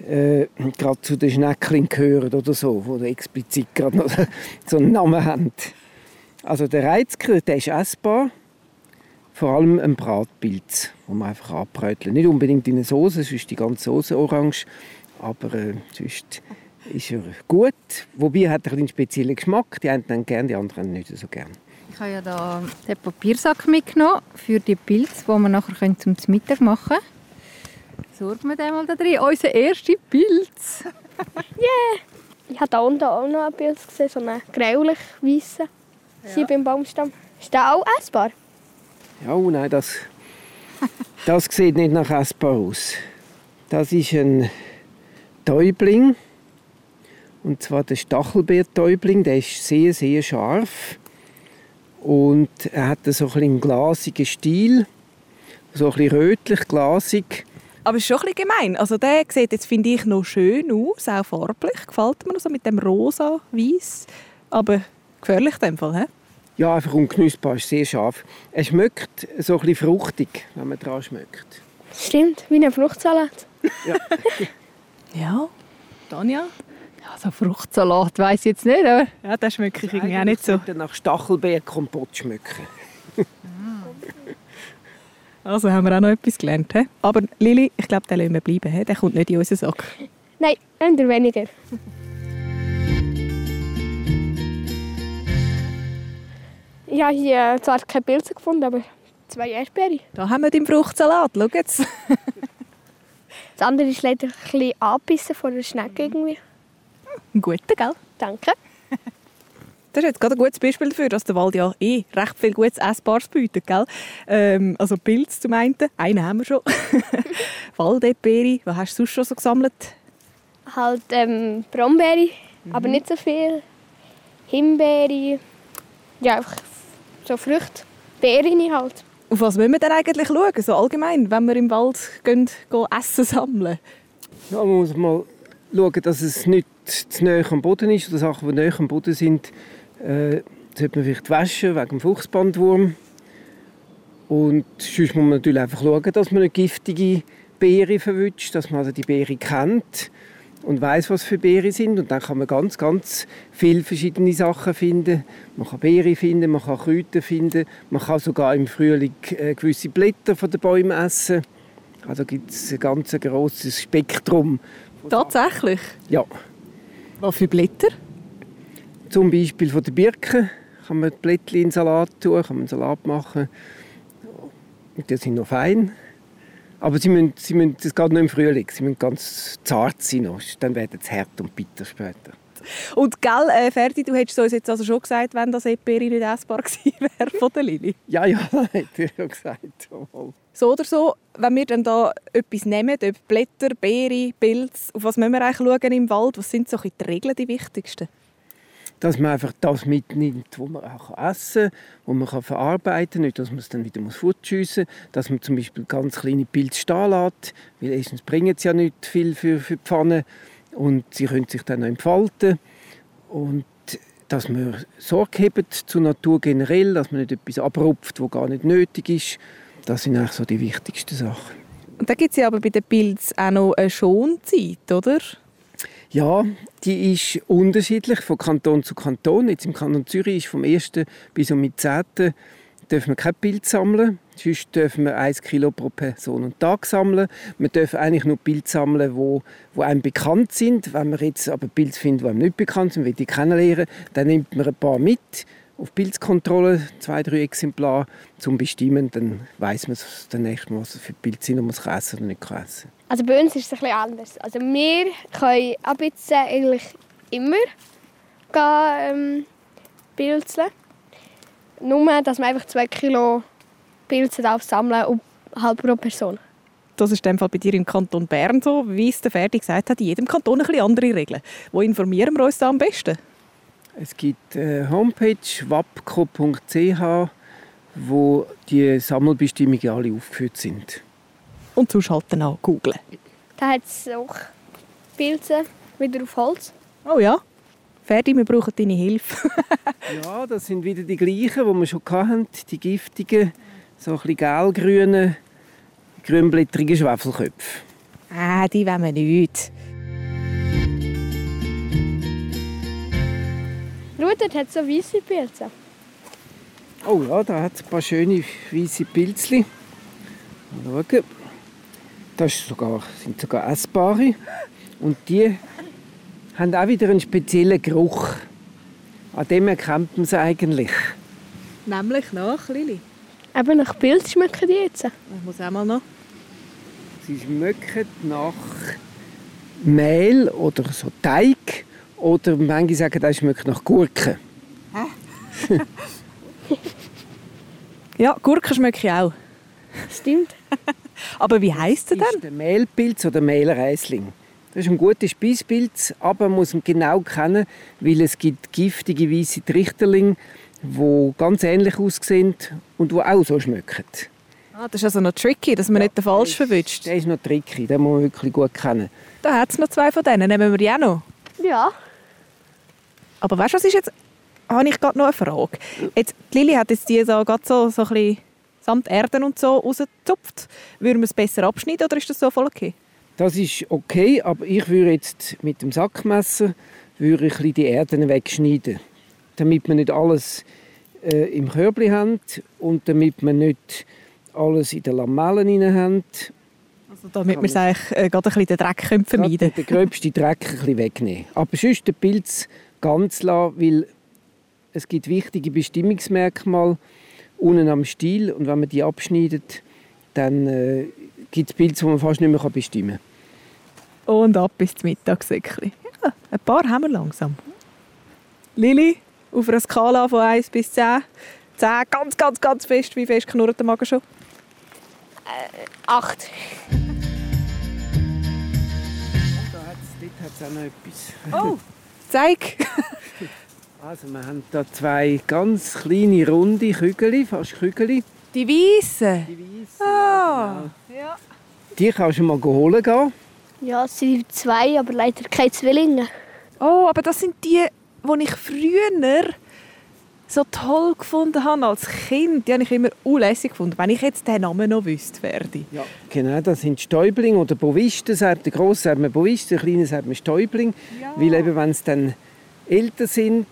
[0.07, 4.09] äh, gerade zu den Schneckling gehören oder so, oder explizit gerade noch
[4.65, 5.51] so einen Namen haben.
[6.43, 8.31] Also der Reizker, der ist essbar.
[9.33, 12.13] Vor allem ein Bratpilz, den man einfach anbröteln.
[12.13, 14.65] Nicht unbedingt in eine Soße, sonst ist die ganze Soße orange.
[15.19, 16.41] Aber äh, sonst
[16.93, 17.73] ist er gut.
[18.15, 19.79] Wobei er hat einen speziellen Geschmack.
[19.81, 21.51] Die einen dann gerne, die anderen nicht so gerne.
[21.93, 26.61] Ich habe ja da den Papiersack mitgenommen für die Pilze, die wir nachher zum Mittag
[26.61, 27.10] machen können.
[28.21, 29.17] Sorgen wir den mal da drin.
[29.17, 30.83] Unser erster Pilz.
[31.57, 31.99] yeah!
[32.49, 35.67] Ich habe da unten auch noch ein Pilz gesehen, so einen gräulich weißen.
[36.25, 36.29] Ja.
[36.35, 37.11] Hier beim Baumstamm.
[37.41, 38.29] Ist der auch essbar?
[39.25, 39.95] Ja, oh nein, das,
[41.25, 42.93] das sieht nicht nach essbar aus.
[43.69, 44.51] Das ist ein
[45.43, 46.15] Täubling.
[47.43, 49.23] Und zwar der Stachelbeertäubling.
[49.23, 50.99] Der ist sehr, sehr scharf.
[52.03, 54.85] Und er hat so ein einen glasigen Stil.
[55.73, 57.47] So ein bisschen rötlich, glasig.
[57.83, 58.77] Aber es ist schon ein bisschen gemein.
[58.77, 61.87] Also der sieht jetzt, finde ich, noch schön aus, auch farblich.
[61.87, 64.07] Gefällt mir so mit dem rosa, weiß.
[64.51, 64.81] Aber
[65.19, 66.05] gefährlich in dem Fall, he?
[66.57, 68.23] Ja, einfach unknusperbar, ist sehr scharf.
[68.51, 71.61] Es schmeckt so ein bisschen fruchtig, wenn man dran schmeckt.
[71.93, 73.47] Stimmt, wie ein Fruchtsalat.
[73.87, 73.95] Ja.
[75.19, 75.47] ja,
[76.09, 76.45] Tanja?
[77.01, 79.07] Ja, so Fruchtsalat weiß ich jetzt nicht, aber...
[79.23, 80.59] Ja, das schmeckt ich irgendwie auch nicht so.
[80.75, 82.67] nach Stachelbeerkompott schmecken.
[85.43, 86.71] also haben wir auch noch etwas gelernt.
[86.73, 86.87] He?
[87.01, 88.71] Aber Lili, ich glaube, der lassen wir bleiben.
[88.71, 88.83] He?
[88.83, 89.83] Der kommt nicht in unseren Sack.
[90.39, 91.45] Nein, eher weniger.
[96.87, 98.81] Ich habe hier zwar keine Pilze gefunden, aber
[99.29, 99.99] zwei Erdbeeren.
[100.13, 101.79] Da haben wir den Fruchtsalat, schau jetzt.
[103.57, 106.37] das andere ist leider ein bisschen angebissen von der Schnecke irgendwie.
[107.33, 107.93] Ein guter, gell?
[108.17, 108.51] Danke.
[109.93, 112.53] Das ist jetzt gerade ein gutes Beispiel dafür, dass der Wald ja eh recht viel
[112.53, 113.67] gutes Essbares bietet.
[113.67, 113.85] Gell?
[114.27, 116.61] Ähm, also Pilz zum einen, einen haben wir schon.
[117.77, 119.73] Waldbeere, was hast du sonst schon so gesammelt?
[120.75, 122.29] Halt ähm, Brombeere,
[122.63, 122.75] mhm.
[122.75, 123.61] aber nicht so viel.
[124.47, 125.39] Himbeere,
[126.21, 126.55] ja einfach
[127.25, 127.83] so Früchte,
[128.21, 129.03] Beeren halt.
[129.29, 132.85] Auf was müssen wir denn eigentlich schauen, so allgemein, wenn wir im Wald gehen, gehen
[132.97, 133.79] Essen sammeln?
[134.49, 135.23] Ja, man muss mal
[135.73, 138.09] schauen, dass es nicht zu nahe am Boden ist.
[138.09, 139.51] Oder Sachen, die nahe am Boden sind,
[140.03, 140.41] äh,
[140.75, 142.95] sollte man vielleicht waschen, wegen dem Fuchsbandwurm.
[144.29, 147.23] Und sonst muss man natürlich einfach schauen, dass man eine giftige
[147.59, 150.11] Beere verwünscht, dass man also die Beere kennt
[150.63, 151.99] und weiß, was für Beeren sind.
[151.99, 155.23] Und dann kann man ganz, ganz viele verschiedene Sachen finden.
[155.57, 159.89] Man kann Beeren finden, man kann Kräuter finden, man kann sogar im Frühling äh, gewisse
[159.89, 161.41] Blätter von den Bäumen essen.
[162.07, 164.59] Also gibt es ein ganz grosses Spektrum.
[165.09, 165.79] Tatsächlich?
[166.09, 166.25] Ja.
[167.19, 167.89] Was für Blätter?
[169.11, 170.49] Zum Beispiel von der Birke
[170.87, 173.49] kann man Blättchen in den Salat tun, kann man einen Salat machen.
[175.09, 175.91] Die sind noch fein.
[176.79, 180.29] Aber sie müssen, sie müssen, das geht nur im Frühling, sie müssen ganz zart sein,
[180.61, 182.31] dann werden sie hart und bitter später.
[182.95, 186.21] Und gell, äh, Ferdi, du hättest uns jetzt also schon gesagt, wenn das Eperi nicht
[186.21, 187.95] essbar gewesen wäre von der Lili.
[188.07, 189.89] Ja, ja, hat er ja gesagt.
[189.91, 190.31] Oh.
[190.53, 195.17] So oder so, wenn wir dann da etwas nehmen, ob Blätter, Beere, Pilz, auf was
[195.17, 196.37] müssen wir eigentlich schauen im Wald?
[196.37, 198.07] Was sind so die Regeln, die wichtigsten?
[199.01, 203.21] Dass man einfach das mitnimmt, was man auch essen kann, was man kann verarbeiten kann,
[203.23, 206.81] nicht, dass man es dann wieder fortschiessen muss, dass man zum Beispiel ganz kleine Pilze
[206.81, 210.23] stehen lässt, weil erstens bringen sie ja nicht viel für, für die Pfanne
[210.73, 212.59] und sie können sich dann noch entfalten
[213.29, 213.65] und
[214.29, 215.51] dass man Sorge
[215.87, 219.39] zur Natur generell, dass man nicht etwas abrupft, was gar nicht nötig ist,
[219.85, 221.55] das sind eigentlich so die wichtigsten Sachen.
[221.97, 225.19] Und da gibt es ja aber bei den Pilzen auch noch eine Schonzeit, oder?
[226.13, 226.43] Ja,
[226.83, 229.47] die ist unterschiedlich von Kanton zu Kanton.
[229.47, 230.91] Jetzt im Kanton Zürich ist vom 1.
[231.33, 232.03] bis zum 10.
[232.91, 234.19] dürfen wir kein Bild sammeln.
[234.35, 237.29] Sonst dürfen wir 1 Kilo pro Person und Tag sammeln.
[237.57, 239.41] Wir dürfen eigentlich nur Bilder sammeln, wo,
[239.73, 240.93] wo einem bekannt sind.
[240.93, 244.27] Wenn wir jetzt aber Bilder finden, die einem nicht bekannt sind, will die kennenlernen, dann
[244.27, 245.45] nimmt man ein paar mit
[245.81, 248.05] auf Pilzkontrolle, zwei, drei Exemplare
[248.37, 249.97] zum Bestimmen, dann weiß man
[250.29, 253.23] dann echt mal, was für Pilze sind und man es essen oder nicht essen Also
[253.23, 254.37] bei uns ist es ein bisschen anders.
[254.37, 256.83] Also wir können ab jetzt eigentlich
[257.31, 257.57] immer
[258.51, 259.45] gehen, ähm,
[260.15, 260.69] pilzeln.
[261.79, 263.41] Nur, dass man einfach zwei Kilo
[264.07, 265.21] Pilze sammeln und
[265.59, 266.37] halb pro Person.
[266.95, 269.89] Das ist in Fall bei dir im Kanton Bern so, wie es der Ferdi gesagt
[269.89, 271.41] hat, in jedem Kanton ein bisschen andere Regeln.
[271.71, 273.17] Wo informieren wir uns da am besten?
[273.99, 277.29] Es gibt eine Homepage wapco.ch,
[277.95, 281.01] wo die Sammelbestimmungen alle aufgeführt sind.
[281.75, 282.97] Und zuschalten auch googeln.
[283.57, 284.35] Da hat es auch
[285.17, 285.63] Pilze
[285.99, 286.73] wieder auf Holz.
[287.05, 287.37] Oh ja.
[288.03, 289.49] Ferdi, wir brauchen deine Hilfe.
[290.23, 292.47] ja, das sind wieder die gleichen, die wir schon hatten.
[292.69, 293.53] Die giftigen,
[293.97, 295.37] so ein bisschen gelgrünen,
[296.23, 297.81] grünblättrigen Schwefelköpfe.
[298.33, 299.71] Ah, die wollen wir nicht.
[304.21, 305.71] Schau, dort hat so weiße Pilze.
[307.07, 309.65] Oh ja, da hat es ein paar schöne weiße Pilzli.
[310.83, 311.23] Mal schauen.
[312.37, 314.35] Das sogar, sind sogar essbare.
[314.99, 315.57] Und die
[316.55, 318.35] haben auch wieder einen speziellen Geruch.
[319.33, 320.91] An dem erkennt man sie eigentlich.
[321.87, 322.99] Nämlich nach, Lili.
[323.57, 325.05] Eben nach Pilz schmecken die jetzt.
[325.05, 326.01] Ich muss auch mal noch.
[327.25, 328.53] Sie schmecken nach
[329.83, 331.85] Mehl oder so Teig.
[332.21, 334.37] Oder manche sagen, das schmeckt nach Gurken.
[338.17, 339.33] Ja, Gurken schmecke ich auch.
[340.11, 340.55] Stimmt.
[341.39, 342.35] Aber wie heisst er Das denn?
[342.35, 344.31] ist der Mehlpilz oder Mehlreisling.
[344.73, 347.65] Das ist ein guter Speispilz, aber man muss ihn genau kennen,
[347.99, 350.37] weil es gibt giftige weiße Trichterlinge,
[350.81, 352.55] die ganz ähnlich aussehen
[352.97, 354.05] und die auch so schmecken.
[354.73, 357.05] Ah, das ist also noch tricky, dass man nicht den falsch verwünscht.
[357.05, 359.09] Der ist noch tricky, den muss man wirklich gut kennen.
[359.41, 361.21] Da hat es noch zwei von denen, nehmen wir die auch noch.
[361.61, 361.91] Ja.
[363.41, 364.11] Aber weißt du, was ist jetzt?
[364.69, 365.77] Habe ich gerade noch eine Frage.
[366.15, 368.37] Jetzt, die Lili hat jetzt die so, gerade so, so ein bisschen
[368.79, 370.67] samt Erden und so rausgezupft.
[370.99, 372.93] Würden wir es besser abschneiden oder ist das so voll okay?
[373.37, 376.73] Das ist okay, aber ich würde jetzt mit dem Sackmesser
[377.17, 378.99] würde ich die Erden wegschneiden,
[379.55, 380.65] damit wir nicht alles
[381.23, 382.39] äh, im Körbli haben
[382.79, 384.05] und damit wir nicht
[384.53, 386.23] alles in den Lamellen rein haben.
[387.09, 390.33] Also damit es eigentlich äh, gerade ein bisschen den Dreck können vermeiden Gerade Den gröbsten
[390.33, 391.45] Dreck ein bisschen wegnehmen.
[391.53, 392.67] Aber sonst den Pilz
[393.01, 394.07] ganz lassen, weil
[394.93, 396.97] es gibt wichtige Bestimmungsmerkmale
[397.57, 399.83] unten am Stiel und wenn man die abschneidet,
[400.33, 401.07] dann äh,
[401.51, 403.19] gibt es Pilze, die man fast nicht mehr bestimmen
[404.25, 404.35] kann.
[404.35, 405.91] Und ab bis zum Mittagssäckchen.
[406.23, 407.55] Ja, ein paar haben wir langsam.
[408.75, 409.17] Lili,
[409.51, 411.23] auf einer Skala von 1 bis 10.
[411.77, 413.15] 10 ganz, ganz, ganz fest.
[413.15, 414.21] Wie fest knurrt der Magen schon?
[416.05, 416.49] Acht.
[419.71, 421.33] Da hat's, dort hat es auch noch etwas.
[421.51, 421.77] Oh,
[422.31, 422.77] zeig.
[424.03, 428.23] Also wir haben da zwei ganz kleine, runde Kügel, fast Kügel.
[428.55, 429.45] Die Weißen.
[429.47, 430.01] Die weißen.
[430.03, 430.85] Ah.
[431.07, 431.35] genau.
[431.99, 433.31] Die kannst du mal holen gehen.
[433.81, 436.27] Ja, es sind zwei, aber leider keine Zwillinge.
[436.79, 437.85] Oh, aber das sind die,
[438.23, 439.19] die ich früher
[440.51, 442.67] so toll gefunden habe als Kind.
[442.67, 443.97] Die habe ich immer unlässig gefunden.
[443.97, 445.85] Wenn ich jetzt den Namen noch wüsste, werde.
[445.91, 448.35] Ja, genau, das sind Stäubling oder Bovisten.
[448.35, 450.93] sagt- Der Grosse sagt man Bovisten, der Kleine sagt man Stäubling.
[451.35, 452.33] Weil eben, wenn sie dann
[452.89, 453.65] älter sind,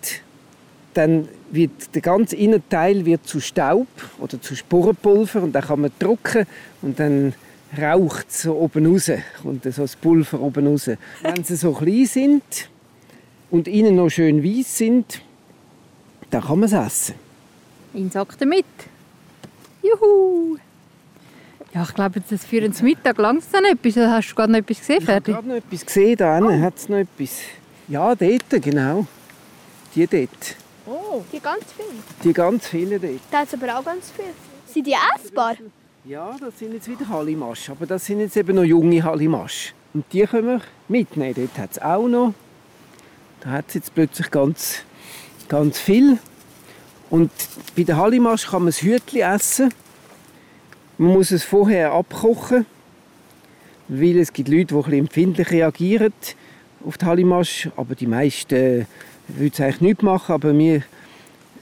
[0.94, 3.86] dann wird der ganze Innenteil wird zu Staub
[4.18, 6.46] oder zu Sporenpulver und dann kann man drucken
[6.82, 7.34] und dann
[7.80, 9.10] raucht es so oben raus,
[9.42, 10.90] kommt so das Pulver oben raus.
[11.22, 12.42] Wenn sie so klein sind
[13.50, 15.22] und innen noch schön weiß sind,
[16.30, 17.14] dann kann man es essen.
[17.94, 18.64] In Sack damit.
[19.82, 20.56] Juhu!
[21.72, 23.96] Ja, ich glaube, das für den Mittag langsam etwas.
[23.96, 25.32] Hast du gerade noch etwas gesehen, Ich habe Ferdi?
[25.32, 27.30] gerade noch etwas gesehen, da hinten hat es noch etwas.
[27.88, 29.06] Ja, dort, genau.
[29.94, 30.56] Die dort.
[30.86, 31.22] Oh.
[31.32, 31.88] Die ganz viele.
[32.24, 33.20] Die ganz viele dort.
[33.30, 34.28] Da hat es aber auch ganz viele.
[34.66, 35.54] Sind die essbar?
[36.04, 39.74] Ja, das sind jetzt wieder Hallimasch, aber das sind jetzt eben noch junge Hallimasch.
[39.92, 41.34] Und die können wir mitnehmen.
[41.36, 42.34] Dort hat es auch noch.
[43.40, 44.82] Da hat es jetzt plötzlich ganz,
[45.50, 46.18] ganz viel.
[47.10, 47.30] Und
[47.76, 49.74] bei der Hallimasch kann man das Hütli essen.
[50.96, 52.64] Man muss es vorher abkochen,
[53.88, 56.12] weil es gibt Leute, die empfindlich reagieren
[56.86, 57.68] auf die Hallimasch.
[57.76, 58.84] Aber die meisten äh,
[59.28, 60.32] würden es eigentlich nicht machen.
[60.32, 60.84] Aber wir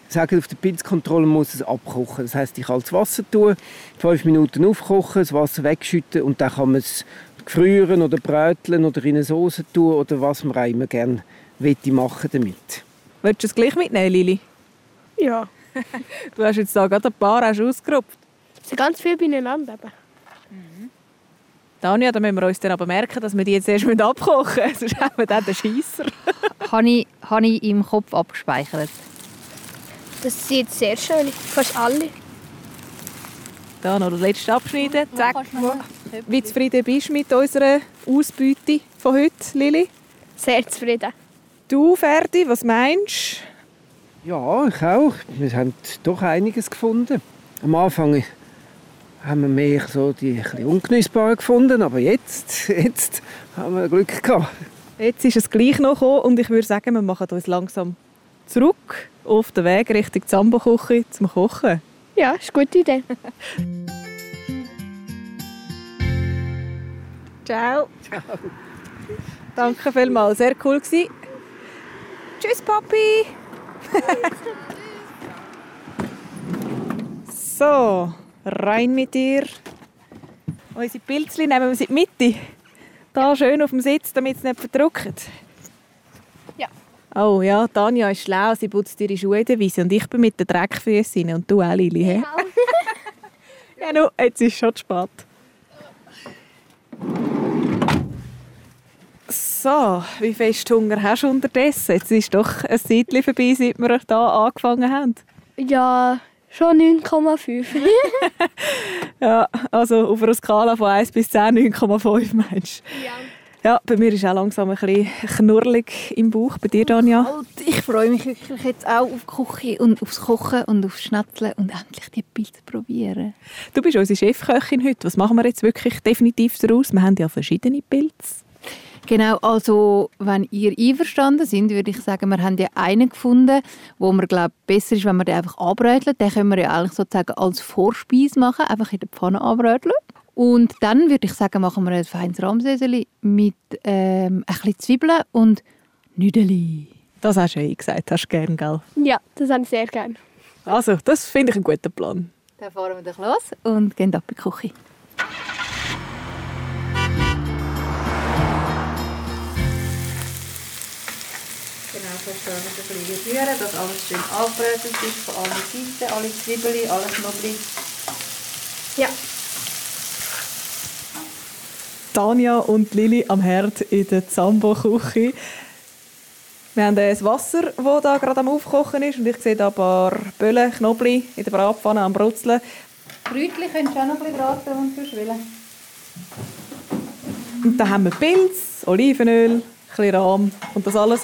[0.09, 2.27] sagen, auf der Pilzkontrolle muss es abkochen.
[2.27, 3.57] Das heißt, ich kaltes Wasser tun,
[3.99, 7.05] fünf Minuten aufkochen, das Wasser wegschütten und dann kann man es
[7.45, 11.23] gefrieren oder bräteln oder in eine Soße tun oder was man auch immer gerne
[11.91, 12.88] machen damit.
[13.23, 14.41] Willst du es gleich mitnehmen, Lili?
[15.17, 15.49] Ja.
[16.35, 18.19] Du hast jetzt da gerade ein paar hast du ausgerupft.
[18.61, 19.75] Es sind ganz viele beieinander.
[19.75, 19.93] Eben.
[21.81, 24.79] Tanja, da müssen wir uns dann aber merken, dass wir die jetzt erst abkochen müssen.
[24.89, 26.07] Sonst haben wir dann den Scheisser.
[26.73, 28.91] Habe ich, habe ich im Kopf abgespeichert.
[30.23, 31.29] Das jetzt sehr schön.
[31.29, 32.09] Fast alle.
[33.81, 35.07] Da noch den letzten abschneiden.
[35.15, 35.37] Zack.
[36.27, 39.89] Wie zufrieden bist du mit unserer Ausbeute von heute, Lili?
[40.37, 41.13] Sehr zufrieden.
[41.69, 43.43] Du, Ferdi, was meinst
[44.25, 45.13] Ja, ich auch.
[45.37, 47.21] Wir haben doch einiges gefunden.
[47.63, 48.25] Am Anfang
[49.23, 53.21] haben wir mehr so die ein ungenießbaren gefunden, aber jetzt, jetzt
[53.55, 54.49] haben wir Glück gehabt.
[54.99, 55.05] du?
[55.05, 57.97] Jetzt ist es gleich noch gekommen und ich würde sagen, wir machen uns langsam
[58.47, 61.83] zurück auf den Weg Richtung Zambo-Küche zum Kochen.
[62.17, 63.03] Ja, ist eine gute Idee.
[67.45, 67.89] Ciao.
[69.55, 71.11] Danke vielmals, sehr cool gewesen.
[72.41, 73.27] Tschüss, Papi.
[77.59, 78.13] so,
[78.45, 79.45] rein mit dir.
[80.75, 82.35] Unsere Pilzli nehmen wir in die Mitte.
[83.13, 85.29] Da schön auf dem Sitz, damit es nicht verdrückt.
[86.57, 86.69] Ja.
[87.17, 90.21] Oh ja, Tanja ist schlau, sie putzt ihre Schuhe in der Wiese und ich bin
[90.21, 92.05] mit den Dreckfüßen und du auch, Lili.
[92.05, 92.23] hä?
[93.81, 95.09] Ja, no, jetzt ist schon zu spät.
[99.69, 101.93] So, wie fest Hunger hast du unterdessen?
[101.93, 105.15] Jetzt ist doch ein Zeitchen vorbei, seit wir hier angefangen haben.
[105.59, 107.67] Ja, schon 9,5.
[109.21, 113.05] Ja, also auf einer Skala von 1 bis 10, 9,5 meinst du?
[113.05, 113.13] Ja.
[113.63, 116.57] Ja, bei mir ist auch langsam ein bisschen knurrelig im Bauch.
[116.57, 117.21] Bei dir, Tanja?
[117.21, 121.03] Und ich freue mich wirklich jetzt auch auf die Küche und aufs Kochen und aufs
[121.03, 123.35] Schnetzeln und endlich die Pilze probieren.
[123.75, 125.07] Du bist unsere Chefköchin heute.
[125.07, 126.91] Was machen wir jetzt wirklich definitiv daraus?
[126.91, 128.48] Wir haben ja verschiedene Pilze.
[129.09, 133.63] Genau, also wenn ihr einverstanden sind, würde ich sagen, wir haben ja einen gefunden,
[133.97, 136.15] wo mir glaube besser ist, wenn wir den einfach anbröteln.
[136.19, 139.95] Den können wir ja eigentlich sozusagen als Vorspeise machen, einfach in der Pfanne anbröteln.
[140.35, 145.23] Und dann würde ich sagen, machen wir ein feines Rahmsöseli mit ähm, ein bisschen Zwiebeln
[145.33, 145.63] und
[146.17, 146.89] Nüdeli.
[147.23, 148.83] Das hast du ja eh gesagt, hast du gern, gell?
[148.97, 150.17] ja, das habe ich sehr gerne.
[150.67, 152.31] Also, das finde ich einen guten Plan.
[152.59, 154.71] Dann fahren wir doch los und gehen ab in die Küche.
[162.25, 166.91] So schön ein bisschen rühren, dass alles schön angebrötet ist von allen Seiten, alle Zwiebeln,
[166.91, 167.55] alle Knoblauch.
[168.97, 169.09] Ja.
[172.13, 175.33] Tanja und Lili am Herd in der Zambo-Küche.
[176.75, 179.19] Wir haben das Wasser, das da gerade am Aufkochen ist.
[179.19, 182.61] Und ich sehe da ein paar Böllen, Knoblauch in der Bratpfanne am Brutzeln.
[183.25, 185.59] Kräutchen könntest du auch noch ein bisschen braten und verschwillen.
[187.65, 191.23] Und dann haben wir Pilz, Olivenöl, ein bisschen Rahm und das alles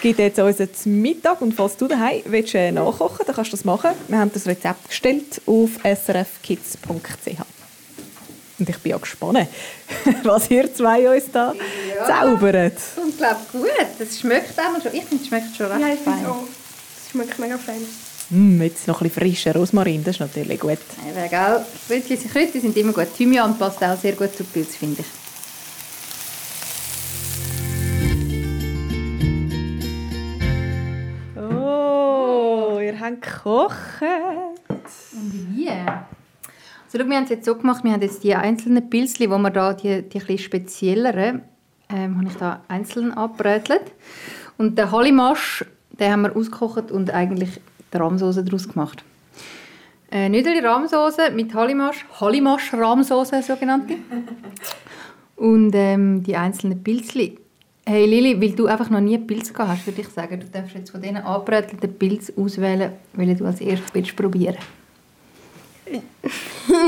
[0.00, 0.68] gibt jetzt unseren
[1.02, 1.40] Mittag.
[1.40, 3.90] Und falls du daheim willst, äh, nachkochen dann kannst du das machen.
[4.08, 7.40] Wir haben das Rezept gestellt auf srfkids.ch.
[8.58, 9.48] Und ich bin ja gespannt,
[10.22, 11.54] was ihr zwei uns da
[12.06, 12.76] zaubert.
[12.96, 14.94] Und ich glaube gut, das schmeckt auch schon.
[14.94, 16.26] Ich finde, es schmeckt schon recht Ja, ich finde fein.
[16.26, 16.44] auch.
[16.94, 17.80] Das schmeckt mega fein.
[18.28, 20.78] Mm, jetzt noch ein bisschen frischer Rosmarin, das ist natürlich gut.
[21.88, 23.08] Kräutchen, Kräutchen sind immer gut.
[23.16, 25.06] Thymian passt auch sehr gut zu Pilz, finde ich.
[33.10, 34.02] Habt gekocht.
[34.68, 35.68] Und wie?
[35.68, 39.38] Also, schau, wir haben es jetzt so gemacht, wir haben jetzt die einzelnen Pilzli, wo
[39.38, 41.42] wir da, die, die etwas spezielleren,
[41.88, 43.92] ähm, habe ich da einzeln abbrötelt.
[44.58, 47.60] Und den Hallimasch, den haben wir ausgekocht und eigentlich
[47.92, 49.04] die Rahmsauce daraus gemacht.
[50.10, 53.94] Äh, Nüdeli Rahmsauce mit Hallimasch, Hallimasch Rahmsauce sogenannte.
[55.36, 57.38] Und ähm, die einzelnen Pilzli.
[57.86, 60.74] Hey Lili, weil du einfach noch nie Pilz gehabt hast, würde ich sagen, du darfst
[60.74, 64.58] jetzt von diesen angebrätelten Pilz auswählen, welchen du als erstes willst probieren.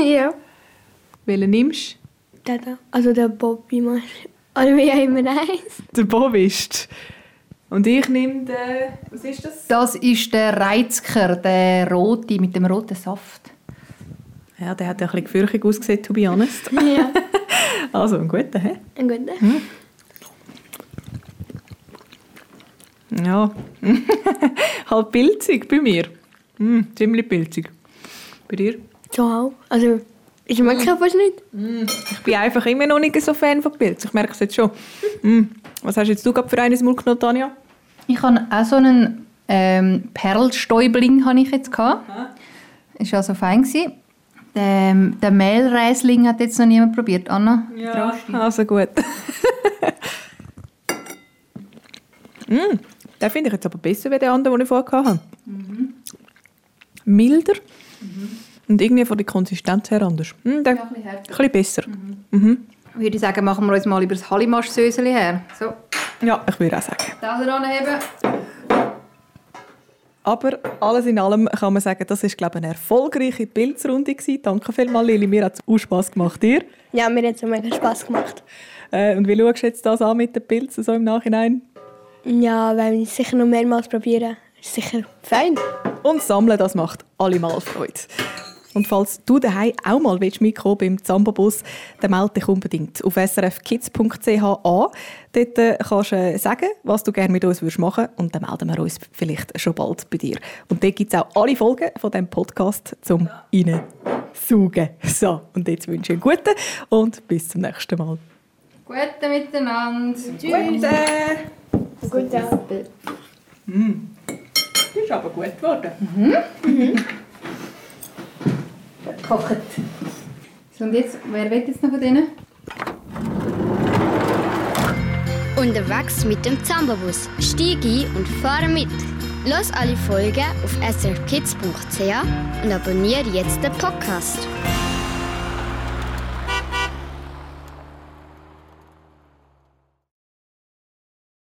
[0.05, 0.33] ja.
[1.25, 1.97] Welchen nimmst
[2.45, 2.77] Der da.
[2.91, 4.27] Also der Bobby Marsch.
[4.55, 6.01] Oder wie auch immer er du?
[6.01, 6.87] Der Bobist.
[7.69, 8.55] Und ich nehme den...
[9.09, 9.67] Was ist das?
[9.67, 13.49] Das ist der Reizker, der rote mit dem roten Saft.
[14.59, 16.71] Ja, der hat ja ein bisschen gefürchtig ausgesehen, to be honest.
[16.71, 17.11] Ja.
[17.91, 18.77] Also, ein guter, hä?
[18.97, 19.33] Ein guter.
[23.25, 23.51] Ja.
[24.89, 26.05] halt pilzig bei mir.
[26.57, 27.69] Mm, ziemlich pilzig.
[28.47, 28.75] Bei dir?
[29.11, 29.53] So auch.
[29.69, 30.01] Also,
[30.45, 31.41] ich mag es fast nicht.
[32.11, 34.05] Ich bin einfach immer noch nicht so Fan von Pilz.
[34.05, 34.71] Ich merke es jetzt schon.
[35.21, 35.43] Mm.
[35.81, 37.51] Was hast jetzt du gerade für eines Mund genommen, Tanja?
[38.07, 42.09] Ich habe auch so einen ähm, Perlstäubling habe ich jetzt gehabt.
[42.99, 43.93] Ist also fein gewesen.
[44.55, 47.29] Den, den Mehlreisling hat jetzt noch niemand probiert.
[47.29, 47.67] Anna?
[47.75, 48.33] Trosti?
[48.33, 48.89] also gut.
[52.47, 52.79] mm,
[53.23, 55.19] den finde ich jetzt aber besser als den anderen, den ich vorher hatte.
[57.05, 57.53] Milder.
[58.67, 60.33] Und irgendwie von der Konsistenz her anders.
[60.43, 61.19] Der, Ja, ein bisschen härter.
[61.43, 61.83] ein bisschen besser.
[62.31, 62.57] Mhm.
[62.95, 65.41] Würde ich sagen, machen wir uns mal über das Hallimasch-Söseli her.
[65.59, 65.73] So,
[66.25, 67.11] Ja, ich würde auch sagen.
[67.19, 67.99] das anheben.
[70.25, 74.39] Aber alles in allem kann man sagen, das ist glaube ich, eine erfolgreiche Pilzrunde gewesen.
[74.41, 75.27] Danke vielmals, Lili.
[75.27, 76.41] Mir hat es auch Spass gemacht.
[76.41, 76.63] Dir?
[76.93, 78.41] Ja, mir hat es mega Spass gemacht.
[78.91, 81.61] Äh, und wie schaust du jetzt das an mit den Pilzen so im Nachhinein?
[82.25, 84.37] Ja, wenn wir es sicher noch mehrmals probieren.
[84.59, 85.55] Ist sicher fein.
[86.03, 87.99] Und sammeln, das macht allemal Freude.
[88.73, 91.63] Und falls du daheim auch mal willst, mitkommen beim Zambobus,
[92.01, 94.87] dann melde dich unbedingt auf srfkids.ch an.
[95.31, 98.43] Dort äh, kannst du äh, sagen, was du gerne mit uns würdest machen und dann
[98.43, 100.37] melden wir uns vielleicht schon bald bei dir.
[100.69, 104.89] Und dort gibt es auch alle Folgen von diesem Podcast zum Reinsaugen.
[105.03, 106.55] So, und jetzt wünsche ich einen guten
[106.89, 108.17] und bis zum nächsten Mal.
[108.85, 110.19] Gute miteinander.
[110.41, 110.89] Gute!
[112.09, 112.41] Gut, ja.
[113.65, 115.91] Das ist aber gut geworden.
[119.27, 119.57] Kocht.
[120.77, 122.27] So, und jetzt, wer will jetzt noch von denen?
[125.55, 127.29] Unterwegs mit dem Zambabus.
[127.39, 128.89] Steig ein und fahre mit.
[129.45, 134.47] Los alle Folgen auf srkids.ch und abonniere jetzt den Podcast.